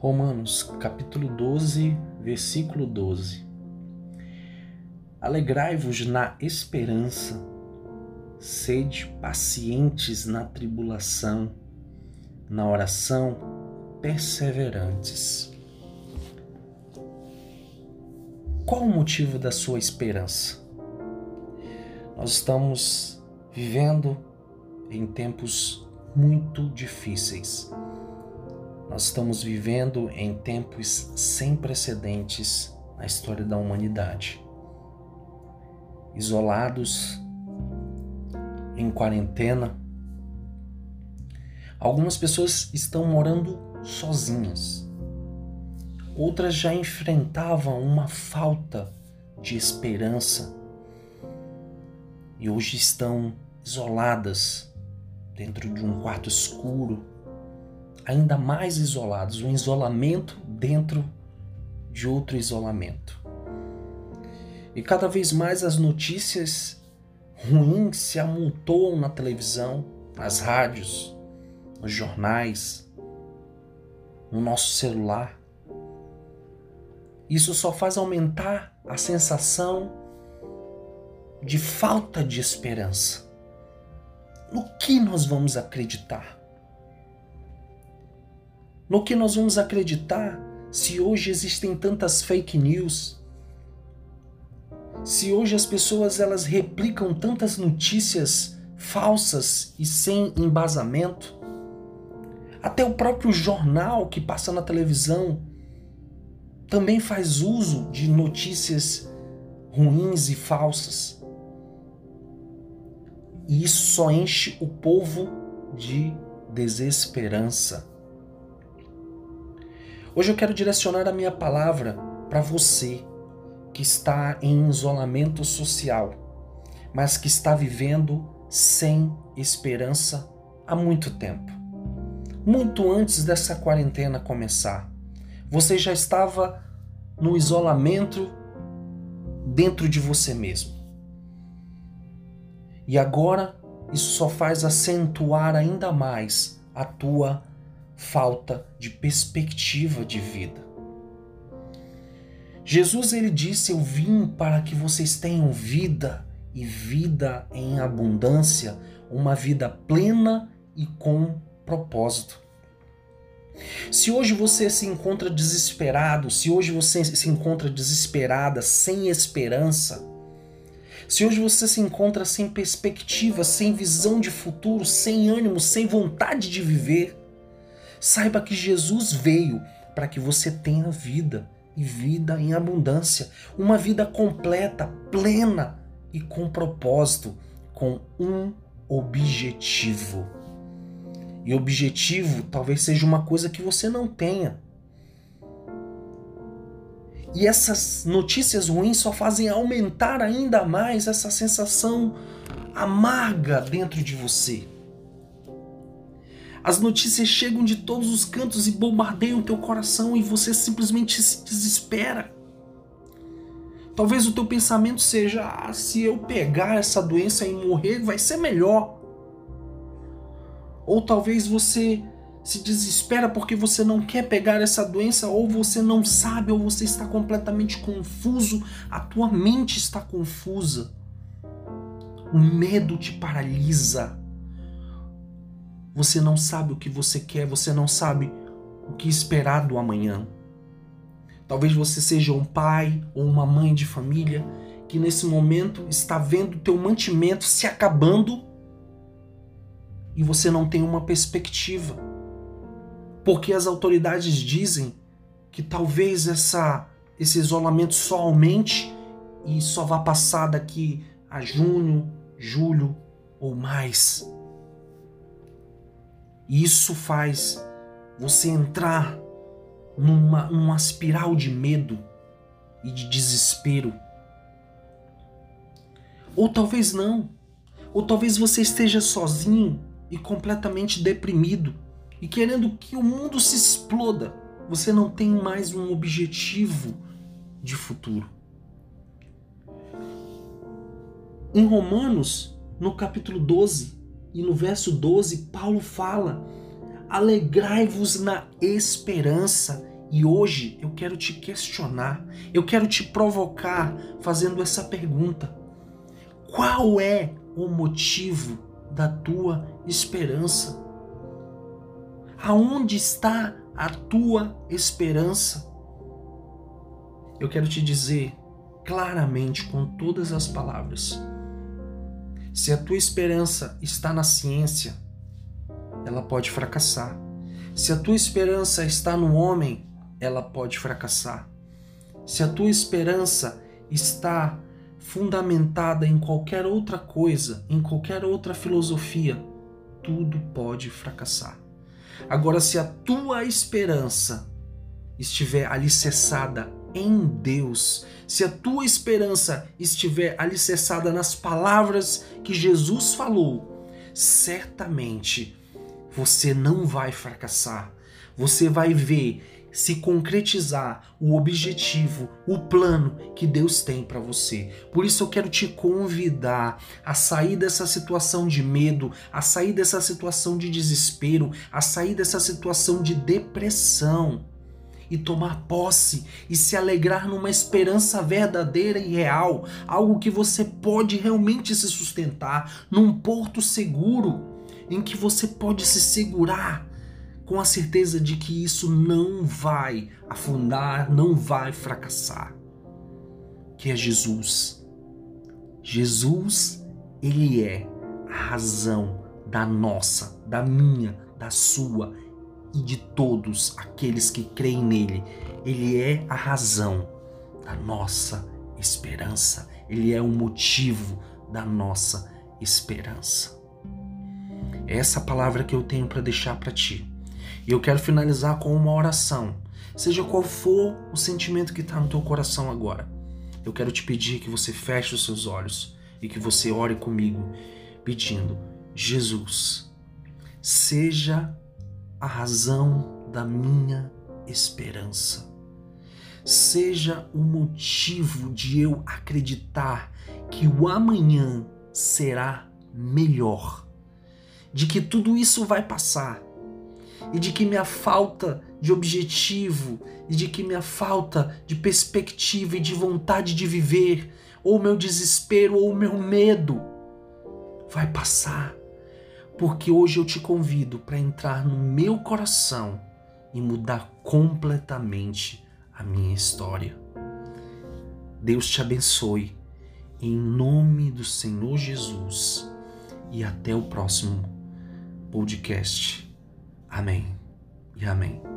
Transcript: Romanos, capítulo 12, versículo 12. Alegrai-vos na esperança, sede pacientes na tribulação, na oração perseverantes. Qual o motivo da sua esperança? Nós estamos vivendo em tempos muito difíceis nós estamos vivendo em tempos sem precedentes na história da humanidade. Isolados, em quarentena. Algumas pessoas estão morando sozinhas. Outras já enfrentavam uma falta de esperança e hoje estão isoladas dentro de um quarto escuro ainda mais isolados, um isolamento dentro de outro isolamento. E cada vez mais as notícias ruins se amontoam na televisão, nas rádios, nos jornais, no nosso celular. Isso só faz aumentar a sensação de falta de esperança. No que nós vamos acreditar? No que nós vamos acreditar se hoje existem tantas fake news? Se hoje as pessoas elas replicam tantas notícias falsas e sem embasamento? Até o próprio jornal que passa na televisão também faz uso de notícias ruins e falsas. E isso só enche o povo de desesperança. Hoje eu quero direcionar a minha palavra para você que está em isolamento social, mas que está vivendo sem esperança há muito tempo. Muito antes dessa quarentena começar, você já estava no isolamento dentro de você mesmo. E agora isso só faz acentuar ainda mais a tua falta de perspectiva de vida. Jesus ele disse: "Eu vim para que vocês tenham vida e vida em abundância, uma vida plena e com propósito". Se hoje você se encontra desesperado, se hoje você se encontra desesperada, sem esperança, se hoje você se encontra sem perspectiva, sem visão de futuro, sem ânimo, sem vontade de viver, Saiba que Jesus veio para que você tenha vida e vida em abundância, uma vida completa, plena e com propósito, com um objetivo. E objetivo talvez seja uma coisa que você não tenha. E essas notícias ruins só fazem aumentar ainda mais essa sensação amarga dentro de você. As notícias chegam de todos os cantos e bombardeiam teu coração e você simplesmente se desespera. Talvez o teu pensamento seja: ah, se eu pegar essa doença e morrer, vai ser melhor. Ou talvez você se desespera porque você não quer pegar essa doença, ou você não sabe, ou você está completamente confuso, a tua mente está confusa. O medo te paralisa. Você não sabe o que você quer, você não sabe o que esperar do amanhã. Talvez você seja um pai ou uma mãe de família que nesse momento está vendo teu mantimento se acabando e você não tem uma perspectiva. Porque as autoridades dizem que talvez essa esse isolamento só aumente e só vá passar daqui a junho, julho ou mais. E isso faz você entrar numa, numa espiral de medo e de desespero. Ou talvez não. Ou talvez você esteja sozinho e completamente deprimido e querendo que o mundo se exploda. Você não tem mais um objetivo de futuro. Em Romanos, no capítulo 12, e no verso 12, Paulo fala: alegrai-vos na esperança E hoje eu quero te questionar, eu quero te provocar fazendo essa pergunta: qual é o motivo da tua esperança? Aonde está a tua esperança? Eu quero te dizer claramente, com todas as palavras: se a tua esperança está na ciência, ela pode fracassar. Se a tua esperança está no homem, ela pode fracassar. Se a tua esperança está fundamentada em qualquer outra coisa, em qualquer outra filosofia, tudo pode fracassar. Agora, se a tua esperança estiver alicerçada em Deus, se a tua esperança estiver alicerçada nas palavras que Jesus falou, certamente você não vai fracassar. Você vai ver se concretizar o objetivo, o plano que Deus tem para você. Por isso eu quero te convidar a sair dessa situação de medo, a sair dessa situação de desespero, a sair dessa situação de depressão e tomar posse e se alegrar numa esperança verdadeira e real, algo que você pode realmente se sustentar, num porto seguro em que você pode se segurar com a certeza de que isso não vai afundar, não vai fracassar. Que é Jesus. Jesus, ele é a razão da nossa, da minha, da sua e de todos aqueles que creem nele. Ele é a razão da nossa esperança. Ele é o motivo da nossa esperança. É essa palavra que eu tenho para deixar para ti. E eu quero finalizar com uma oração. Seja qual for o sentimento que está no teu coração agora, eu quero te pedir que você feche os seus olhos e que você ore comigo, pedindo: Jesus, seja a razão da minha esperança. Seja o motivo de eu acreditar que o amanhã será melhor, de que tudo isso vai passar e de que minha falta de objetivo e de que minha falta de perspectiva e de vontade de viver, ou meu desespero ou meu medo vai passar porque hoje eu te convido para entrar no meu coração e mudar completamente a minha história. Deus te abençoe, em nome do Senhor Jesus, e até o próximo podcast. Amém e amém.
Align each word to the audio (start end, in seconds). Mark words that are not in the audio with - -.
Romanos, 0.00 0.62
capítulo 0.80 1.28
12, 1.28 1.94
versículo 2.22 2.86
12. 2.86 3.46
Alegrai-vos 5.20 6.06
na 6.06 6.38
esperança, 6.40 7.38
sede 8.38 9.14
pacientes 9.20 10.24
na 10.24 10.46
tribulação, 10.46 11.52
na 12.48 12.66
oração 12.66 13.36
perseverantes. 14.00 15.52
Qual 18.64 18.80
o 18.80 18.88
motivo 18.88 19.38
da 19.38 19.50
sua 19.50 19.78
esperança? 19.78 20.66
Nós 22.16 22.30
estamos 22.30 23.22
vivendo 23.52 24.16
em 24.90 25.06
tempos 25.06 25.86
muito 26.16 26.70
difíceis 26.70 27.70
nós 28.90 29.04
estamos 29.04 29.40
vivendo 29.40 30.10
em 30.10 30.34
tempos 30.34 31.12
sem 31.14 31.54
precedentes 31.54 32.76
na 32.98 33.06
história 33.06 33.44
da 33.44 33.56
humanidade. 33.56 34.44
Isolados, 36.12 37.20
em 38.76 38.90
quarentena. 38.90 39.78
Algumas 41.78 42.16
pessoas 42.16 42.68
estão 42.74 43.06
morando 43.06 43.60
sozinhas. 43.84 44.84
Outras 46.16 46.52
já 46.52 46.74
enfrentavam 46.74 47.80
uma 47.80 48.08
falta 48.08 48.92
de 49.40 49.56
esperança 49.56 50.52
e 52.40 52.50
hoje 52.50 52.76
estão 52.76 53.32
isoladas 53.64 54.74
dentro 55.36 55.72
de 55.72 55.84
um 55.84 56.00
quarto 56.00 56.28
escuro 56.28 57.04
ainda 58.04 58.36
mais 58.36 58.76
isolados, 58.78 59.42
um 59.42 59.50
isolamento 59.50 60.38
dentro 60.46 61.04
de 61.90 62.08
outro 62.08 62.36
isolamento. 62.36 63.20
E 64.74 64.82
cada 64.82 65.08
vez 65.08 65.32
mais 65.32 65.64
as 65.64 65.76
notícias 65.76 66.80
ruins 67.48 67.96
se 67.96 68.18
amontoam 68.18 68.96
na 68.96 69.08
televisão, 69.08 69.84
nas 70.16 70.40
rádios, 70.40 71.16
nos 71.80 71.90
jornais, 71.90 72.90
no 74.30 74.40
nosso 74.40 74.70
celular. 74.74 75.38
Isso 77.28 77.54
só 77.54 77.72
faz 77.72 77.96
aumentar 77.96 78.78
a 78.86 78.96
sensação 78.96 79.92
de 81.42 81.58
falta 81.58 82.22
de 82.22 82.40
esperança. 82.40 83.28
No 84.52 84.64
que 84.78 85.00
nós 85.00 85.24
vamos 85.24 85.56
acreditar? 85.56 86.39
No 88.90 89.04
que 89.04 89.14
nós 89.14 89.36
vamos 89.36 89.56
acreditar 89.56 90.36
se 90.72 91.00
hoje 91.00 91.30
existem 91.30 91.76
tantas 91.76 92.22
fake 92.22 92.58
news? 92.58 93.22
Se 95.04 95.32
hoje 95.32 95.54
as 95.54 95.64
pessoas 95.64 96.18
elas 96.18 96.44
replicam 96.44 97.14
tantas 97.14 97.56
notícias 97.56 98.58
falsas 98.76 99.74
e 99.78 99.86
sem 99.86 100.34
embasamento? 100.36 101.38
Até 102.60 102.84
o 102.84 102.94
próprio 102.94 103.32
jornal 103.32 104.08
que 104.08 104.20
passa 104.20 104.50
na 104.50 104.60
televisão 104.60 105.40
também 106.66 106.98
faz 106.98 107.42
uso 107.42 107.88
de 107.92 108.08
notícias 108.08 109.08
ruins 109.70 110.28
e 110.30 110.34
falsas. 110.34 111.22
E 113.46 113.62
isso 113.62 113.92
só 113.92 114.10
enche 114.10 114.58
o 114.60 114.66
povo 114.66 115.28
de 115.76 116.12
desesperança. 116.52 117.88
Hoje 120.12 120.32
eu 120.32 120.36
quero 120.36 120.52
direcionar 120.52 121.06
a 121.06 121.12
minha 121.12 121.30
palavra 121.30 121.96
para 122.28 122.40
você 122.40 123.04
que 123.72 123.80
está 123.80 124.36
em 124.42 124.68
isolamento 124.68 125.44
social, 125.44 126.14
mas 126.92 127.16
que 127.16 127.28
está 127.28 127.54
vivendo 127.54 128.28
sem 128.48 129.16
esperança 129.36 130.28
há 130.66 130.74
muito 130.74 131.14
tempo. 131.14 131.52
Muito 132.44 132.90
antes 132.90 133.24
dessa 133.24 133.54
quarentena 133.54 134.18
começar, 134.18 134.90
você 135.48 135.78
já 135.78 135.92
estava 135.92 136.60
no 137.20 137.36
isolamento 137.36 138.32
dentro 139.46 139.88
de 139.88 140.00
você 140.00 140.34
mesmo. 140.34 140.74
E 142.84 142.98
agora 142.98 143.54
isso 143.92 144.10
só 144.10 144.28
faz 144.28 144.64
acentuar 144.64 145.54
ainda 145.54 145.92
mais 145.92 146.60
a 146.74 146.84
tua 146.84 147.44
falta 148.00 148.66
de 148.78 148.88
perspectiva 148.88 150.06
de 150.06 150.18
vida. 150.18 150.64
Jesus 152.64 153.12
ele 153.12 153.30
disse: 153.30 153.72
"Eu 153.72 153.78
vim 153.78 154.26
para 154.26 154.62
que 154.62 154.74
vocês 154.74 155.18
tenham 155.18 155.52
vida 155.52 156.26
e 156.54 156.64
vida 156.64 157.46
em 157.52 157.78
abundância, 157.78 158.78
uma 159.10 159.34
vida 159.34 159.68
plena 159.68 160.50
e 160.74 160.86
com 160.86 161.38
propósito". 161.66 162.40
Se 163.92 164.10
hoje 164.10 164.32
você 164.32 164.70
se 164.70 164.86
encontra 164.86 165.28
desesperado, 165.28 166.30
se 166.30 166.50
hoje 166.50 166.72
você 166.72 167.04
se 167.04 167.28
encontra 167.28 167.68
desesperada, 167.68 168.62
sem 168.62 169.08
esperança, 169.08 170.08
se 171.06 171.22
hoje 171.26 171.38
você 171.38 171.68
se 171.68 171.82
encontra 171.82 172.24
sem 172.24 172.48
perspectiva, 172.48 173.44
sem 173.44 173.74
visão 173.74 174.20
de 174.20 174.30
futuro, 174.30 174.86
sem 174.86 175.28
ânimo, 175.28 175.60
sem 175.60 175.86
vontade 175.86 176.48
de 176.48 176.62
viver, 176.62 177.19
Saiba 178.00 178.40
que 178.40 178.54
Jesus 178.54 179.12
veio 179.12 179.60
para 179.94 180.08
que 180.08 180.18
você 180.18 180.50
tenha 180.50 180.90
vida 180.90 181.48
e 181.76 181.84
vida 181.84 182.40
em 182.40 182.54
abundância, 182.54 183.28
uma 183.58 183.76
vida 183.76 184.06
completa, 184.06 184.86
plena 185.10 185.78
e 186.12 186.20
com 186.20 186.48
propósito, 186.48 187.36
com 187.74 188.00
um 188.18 188.52
objetivo. 188.88 190.26
E 191.44 191.54
objetivo 191.54 192.42
talvez 192.44 192.82
seja 192.82 193.06
uma 193.06 193.24
coisa 193.24 193.48
que 193.48 193.62
você 193.62 193.88
não 193.88 194.08
tenha. 194.08 194.58
E 197.34 197.46
essas 197.46 198.04
notícias 198.04 198.68
ruins 198.68 198.96
só 198.96 199.12
fazem 199.12 199.48
aumentar 199.48 200.20
ainda 200.20 200.64
mais 200.64 201.06
essa 201.06 201.30
sensação 201.30 202.16
amarga 202.74 203.60
dentro 203.60 204.02
de 204.02 204.16
você. 204.16 204.66
As 206.62 206.78
notícias 206.78 207.28
chegam 207.28 207.64
de 207.64 207.76
todos 207.76 208.12
os 208.12 208.24
cantos 208.24 208.68
e 208.68 208.72
bombardeiam 208.72 209.42
teu 209.42 209.56
coração 209.56 210.16
e 210.16 210.22
você 210.22 210.52
simplesmente 210.52 211.22
se 211.22 211.44
desespera. 211.44 212.34
Talvez 213.96 214.26
o 214.26 214.32
teu 214.32 214.44
pensamento 214.44 215.00
seja: 215.00 215.46
ah, 215.46 215.72
se 215.72 216.02
eu 216.02 216.18
pegar 216.18 216.76
essa 216.76 217.02
doença 217.02 217.46
e 217.46 217.52
morrer, 217.52 218.00
vai 218.00 218.18
ser 218.18 218.36
melhor. 218.36 218.98
Ou 220.86 221.02
talvez 221.02 221.46
você 221.46 222.02
se 222.42 222.62
desespera 222.62 223.28
porque 223.28 223.54
você 223.54 223.84
não 223.84 224.00
quer 224.00 224.28
pegar 224.28 224.60
essa 224.60 224.84
doença, 224.84 225.28
ou 225.28 225.48
você 225.48 225.80
não 225.80 226.04
sabe, 226.04 226.52
ou 226.52 226.58
você 226.58 226.84
está 226.84 227.06
completamente 227.06 227.78
confuso, 227.78 228.62
a 228.90 229.00
tua 229.00 229.30
mente 229.30 229.78
está 229.78 230.00
confusa. 230.00 230.92
O 232.32 232.38
medo 232.38 232.96
te 232.96 233.12
paralisa. 233.12 234.19
Você 236.00 236.18
não 236.18 236.34
sabe 236.34 236.72
o 236.72 236.76
que 236.76 236.88
você 236.88 237.20
quer, 237.20 237.46
você 237.46 237.74
não 237.74 237.86
sabe 237.86 238.32
o 238.88 238.94
que 238.94 239.06
esperar 239.06 239.66
do 239.66 239.76
amanhã. 239.76 240.26
Talvez 241.46 241.74
você 241.74 242.00
seja 242.00 242.32
um 242.32 242.42
pai 242.42 243.04
ou 243.14 243.22
uma 243.26 243.44
mãe 243.44 243.74
de 243.74 243.84
família 243.84 244.42
que 244.88 244.98
nesse 244.98 245.26
momento 245.26 245.84
está 245.90 246.16
vendo 246.16 246.58
teu 246.58 246.74
mantimento 246.78 247.44
se 247.44 247.66
acabando 247.66 248.42
e 250.16 250.22
você 250.22 250.50
não 250.50 250.66
tem 250.66 250.82
uma 250.82 251.02
perspectiva. 251.02 251.94
Porque 253.22 253.52
as 253.52 253.66
autoridades 253.66 254.36
dizem 254.36 254.94
que 255.50 255.62
talvez 255.62 256.26
essa 256.26 256.88
esse 257.18 257.38
isolamento 257.38 257.94
só 257.94 258.20
aumente 258.20 258.90
e 259.44 259.60
só 259.60 259.84
vá 259.84 259.98
passar 259.98 260.46
daqui 260.46 261.04
a 261.28 261.42
junho, 261.42 262.10
julho 262.38 262.96
ou 263.38 263.54
mais. 263.54 264.26
E 266.50 266.64
isso 266.64 266.96
faz 266.96 267.64
você 268.18 268.48
entrar 268.48 269.16
numa, 269.96 270.50
numa 270.50 270.74
espiral 270.74 271.36
de 271.36 271.48
medo 271.48 271.96
e 272.82 272.90
de 272.90 273.08
desespero. 273.08 273.94
Ou 276.34 276.48
talvez 276.48 276.92
não. 276.92 277.30
Ou 277.94 278.02
talvez 278.02 278.36
você 278.36 278.62
esteja 278.62 279.00
sozinho 279.00 279.80
e 280.10 280.18
completamente 280.18 281.00
deprimido 281.04 281.72
e 282.20 282.26
querendo 282.26 282.76
que 282.78 282.96
o 282.96 283.02
mundo 283.02 283.38
se 283.38 283.54
exploda. 283.54 284.34
Você 284.68 284.92
não 284.92 285.08
tem 285.08 285.30
mais 285.30 285.72
um 285.72 285.92
objetivo 285.92 286.96
de 287.62 287.76
futuro. 287.76 288.28
Em 291.54 291.64
Romanos, 291.64 292.58
no 292.80 292.96
capítulo 292.96 293.38
12, 293.38 293.99
e 294.32 294.42
no 294.42 294.54
verso 294.54 294.92
12, 294.92 295.48
Paulo 295.52 295.80
fala: 295.80 296.44
alegrai-vos 297.08 298.20
na 298.20 298.46
esperança 298.60 299.88
E 300.12 300.24
hoje 300.24 300.78
eu 300.80 300.90
quero 300.90 301.16
te 301.16 301.34
questionar, 301.34 302.24
eu 302.52 302.64
quero 302.64 302.86
te 302.86 303.04
provocar 303.04 303.96
fazendo 304.20 304.62
essa 304.62 304.84
pergunta: 304.84 305.54
qual 306.50 307.00
é 307.00 307.34
o 307.56 307.68
motivo 307.68 308.58
da 308.90 309.08
tua 309.08 309.66
esperança? 309.86 310.80
Aonde 312.42 312.96
está 312.96 313.54
a 313.76 313.88
tua 313.88 314.56
esperança? 314.68 315.70
Eu 317.38 317.48
quero 317.48 317.68
te 317.68 317.80
dizer 317.80 318.34
claramente, 318.84 319.68
com 319.68 319.86
todas 319.86 320.32
as 320.32 320.48
palavras: 320.48 321.20
se 322.52 322.72
a 322.72 322.76
tua 322.76 322.96
esperança 322.96 323.78
está 323.80 324.12
na 324.12 324.22
ciência, 324.22 324.94
ela 326.04 326.22
pode 326.22 326.50
fracassar. 326.50 327.16
Se 327.74 327.92
a 327.92 327.96
tua 327.96 328.14
esperança 328.14 328.84
está 328.84 329.16
no 329.16 329.34
homem, 329.34 329.88
ela 330.18 330.42
pode 330.42 330.78
fracassar. 330.78 331.48
Se 332.26 332.42
a 332.42 332.48
tua 332.48 332.68
esperança 332.68 333.62
está 333.90 334.58
fundamentada 334.98 336.06
em 336.06 336.18
qualquer 336.18 336.66
outra 336.66 336.98
coisa, 336.98 337.64
em 337.68 337.80
qualquer 337.80 338.24
outra 338.24 338.52
filosofia, 338.52 339.42
tudo 340.02 340.38
pode 340.52 340.90
fracassar. 340.90 341.58
Agora, 342.28 342.60
se 342.60 342.78
a 342.78 342.84
tua 342.84 343.44
esperança 343.44 344.50
estiver 345.18 345.66
alicerçada 345.66 346.72
em 346.94 347.26
Deus, 347.26 348.06
se 348.26 348.44
a 348.44 348.48
tua 348.48 348.84
esperança 348.84 349.68
estiver 349.78 350.34
alicerçada 350.38 351.12
nas 351.12 351.34
palavras 351.34 352.24
que 352.44 352.54
Jesus 352.54 353.14
falou, 353.14 353.88
certamente 354.14 355.56
você 356.10 356.52
não 356.52 356.86
vai 356.86 357.12
fracassar. 357.12 357.92
Você 358.36 358.68
vai 358.68 358.94
ver 358.94 359.68
se 359.72 359.96
concretizar 359.96 361.14
o 361.20 361.36
objetivo, 361.36 362.28
o 362.46 362.58
plano 362.58 363.16
que 363.36 363.46
Deus 363.46 363.82
tem 363.82 364.02
para 364.02 364.18
você. 364.18 364.72
Por 364.92 365.04
isso 365.04 365.22
eu 365.22 365.28
quero 365.28 365.48
te 365.48 365.68
convidar 365.68 366.82
a 367.04 367.14
sair 367.14 367.56
dessa 367.56 367.86
situação 367.86 368.48
de 368.48 368.62
medo, 368.62 369.12
a 369.32 369.40
sair 369.40 369.72
dessa 369.72 370.00
situação 370.00 370.58
de 370.58 370.70
desespero, 370.70 371.52
a 371.70 371.80
sair 371.80 372.14
dessa 372.14 372.40
situação 372.40 373.02
de 373.02 373.14
depressão 373.14 374.44
e 375.10 375.18
tomar 375.18 375.62
posse 375.62 376.24
e 376.48 376.56
se 376.56 376.76
alegrar 376.76 377.28
numa 377.28 377.50
esperança 377.50 378.22
verdadeira 378.22 378.98
e 378.98 379.14
real, 379.14 379.66
algo 379.86 380.18
que 380.18 380.30
você 380.30 380.64
pode 380.64 381.16
realmente 381.16 381.74
se 381.74 381.88
sustentar, 381.88 382.86
num 382.90 383.12
porto 383.12 383.60
seguro 383.60 384.40
em 384.88 385.02
que 385.02 385.16
você 385.16 385.46
pode 385.46 385.86
se 385.86 386.00
segurar 386.00 386.86
com 387.44 387.58
a 387.58 387.64
certeza 387.64 388.20
de 388.20 388.36
que 388.36 388.62
isso 388.62 388.88
não 388.88 389.44
vai 389.44 390.08
afundar, 390.28 391.12
não 391.12 391.34
vai 391.34 391.72
fracassar. 391.72 392.54
Que 393.76 393.90
é 393.90 393.96
Jesus. 393.96 394.86
Jesus, 395.82 396.86
ele 397.20 397.64
é 397.64 397.88
a 398.28 398.34
razão 398.34 399.24
da 399.46 399.66
nossa, 399.66 400.40
da 400.46 400.62
minha, 400.62 401.18
da 401.38 401.50
sua 401.50 402.14
e 402.74 402.78
de 402.82 402.96
todos 402.96 403.74
aqueles 403.76 404.30
que 404.30 404.44
creem 404.44 404.84
nele. 404.84 405.22
Ele 405.64 406.00
é 406.00 406.24
a 406.28 406.34
razão 406.34 407.08
da 407.64 407.74
nossa 407.74 408.48
esperança. 408.78 409.68
Ele 409.88 410.12
é 410.12 410.20
o 410.20 410.28
motivo 410.28 411.22
da 411.52 411.64
nossa 411.64 412.30
esperança. 412.60 413.58
É 414.86 414.96
essa 414.96 415.20
palavra 415.20 415.64
que 415.64 415.74
eu 415.74 415.82
tenho 415.82 416.06
para 416.06 416.20
deixar 416.20 416.56
para 416.58 416.72
ti. 416.72 417.06
E 417.66 417.72
eu 417.72 417.80
quero 417.80 417.98
finalizar 417.98 418.58
com 418.58 418.74
uma 418.74 418.92
oração. 418.92 419.54
Seja 419.96 420.24
qual 420.24 420.42
for 420.42 420.96
o 421.12 421.16
sentimento 421.16 421.74
que 421.74 421.80
está 421.80 422.00
no 422.00 422.08
teu 422.08 422.22
coração 422.22 422.70
agora, 422.70 423.08
eu 423.64 423.72
quero 423.72 423.92
te 423.92 424.02
pedir 424.02 424.40
que 424.40 424.48
você 424.48 424.72
feche 424.72 425.14
os 425.14 425.24
seus 425.24 425.46
olhos 425.46 425.96
e 426.22 426.28
que 426.28 426.38
você 426.38 426.70
ore 426.70 426.94
comigo, 426.94 427.52
pedindo: 428.04 428.56
Jesus, 428.94 429.92
seja 430.62 431.54
a 432.20 432.26
razão 432.26 433.24
da 433.32 433.44
minha 433.44 434.12
esperança. 434.46 435.50
Seja 436.44 437.28
o 437.32 437.38
motivo 437.38 438.52
de 438.52 438.80
eu 438.80 439.02
acreditar 439.06 440.12
que 440.50 440.66
o 440.66 440.86
amanhã 440.86 441.66
será 441.92 442.68
melhor, 442.92 443.86
de 444.72 444.86
que 444.86 445.00
tudo 445.00 445.36
isso 445.36 445.64
vai 445.64 445.82
passar 445.82 446.42
e 447.32 447.38
de 447.38 447.52
que 447.52 447.64
minha 447.64 447.84
falta 447.84 448.62
de 448.80 448.92
objetivo 448.92 450.00
e 450.28 450.34
de 450.34 450.48
que 450.48 450.62
minha 450.62 450.82
falta 450.82 451.56
de 451.66 451.74
perspectiva 451.74 452.76
e 452.76 452.80
de 452.80 452.94
vontade 452.94 453.54
de 453.54 453.66
viver, 453.66 454.32
ou 454.62 454.78
meu 454.78 454.96
desespero 454.96 455.76
ou 455.76 455.94
meu 455.94 456.18
medo 456.18 456.80
vai 457.88 458.06
passar 458.06 458.79
porque 459.60 459.90
hoje 459.90 460.18
eu 460.18 460.24
te 460.24 460.40
convido 460.40 460.98
para 460.98 461.18
entrar 461.18 461.66
no 461.66 461.76
meu 461.76 462.20
coração 462.20 462.98
e 463.52 463.60
mudar 463.60 464.10
completamente 464.22 465.62
a 465.92 466.02
minha 466.02 466.32
história. 466.32 466.96
Deus 468.40 468.66
te 468.66 468.80
abençoe, 468.80 469.54
em 470.18 470.34
nome 470.34 471.10
do 471.10 471.24
Senhor 471.24 471.76
Jesus, 471.76 472.72
e 473.30 473.44
até 473.44 473.74
o 473.74 473.82
próximo 473.82 474.48
podcast. 475.30 476.34
Amém 476.88 477.26
e 477.94 478.06
amém. 478.06 478.49